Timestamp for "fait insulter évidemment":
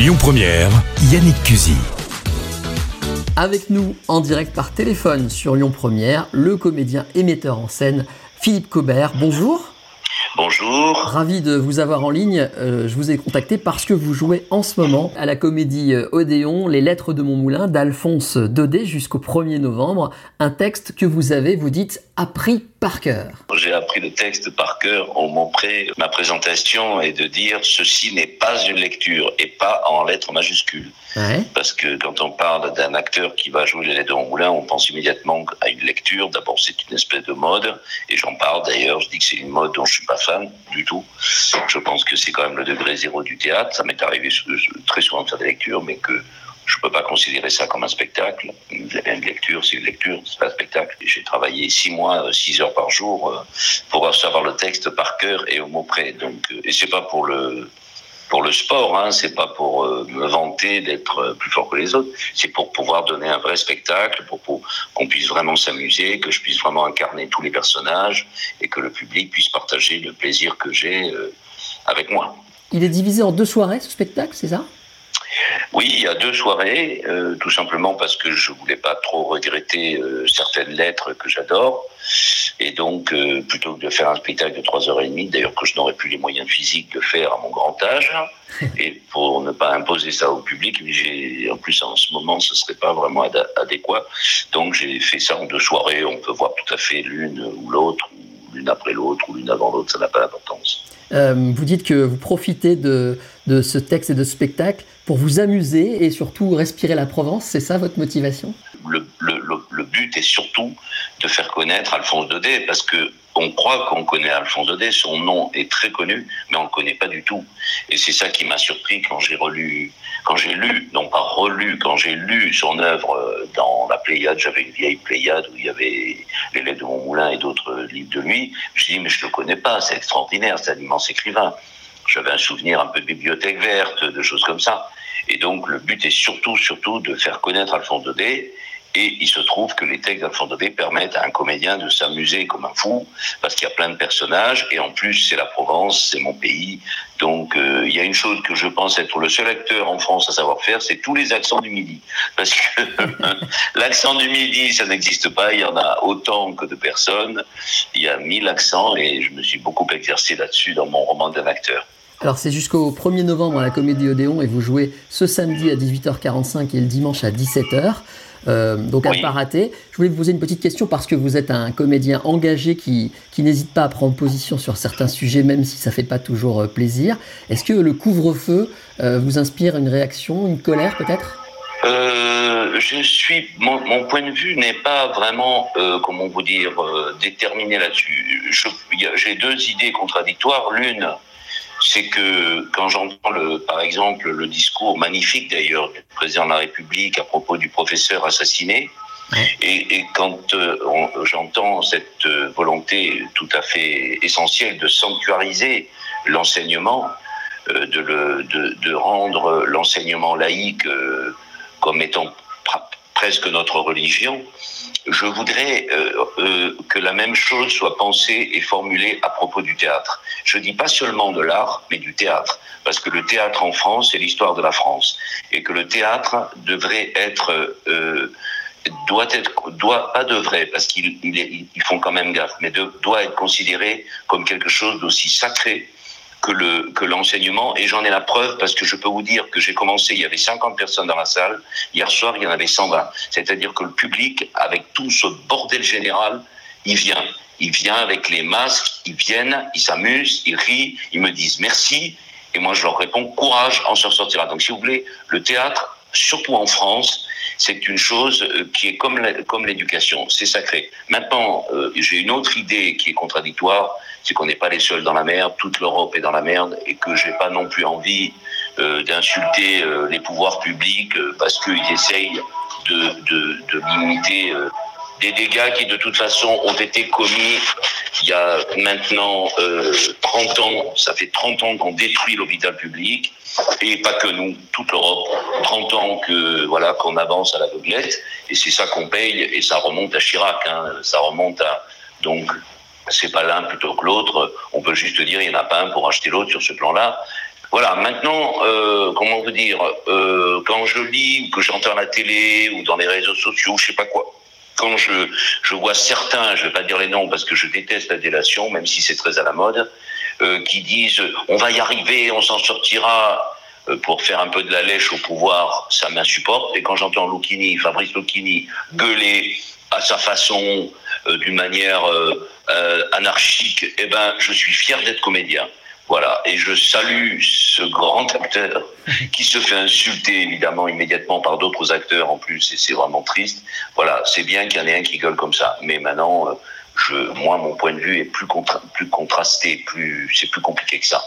329.60-330.88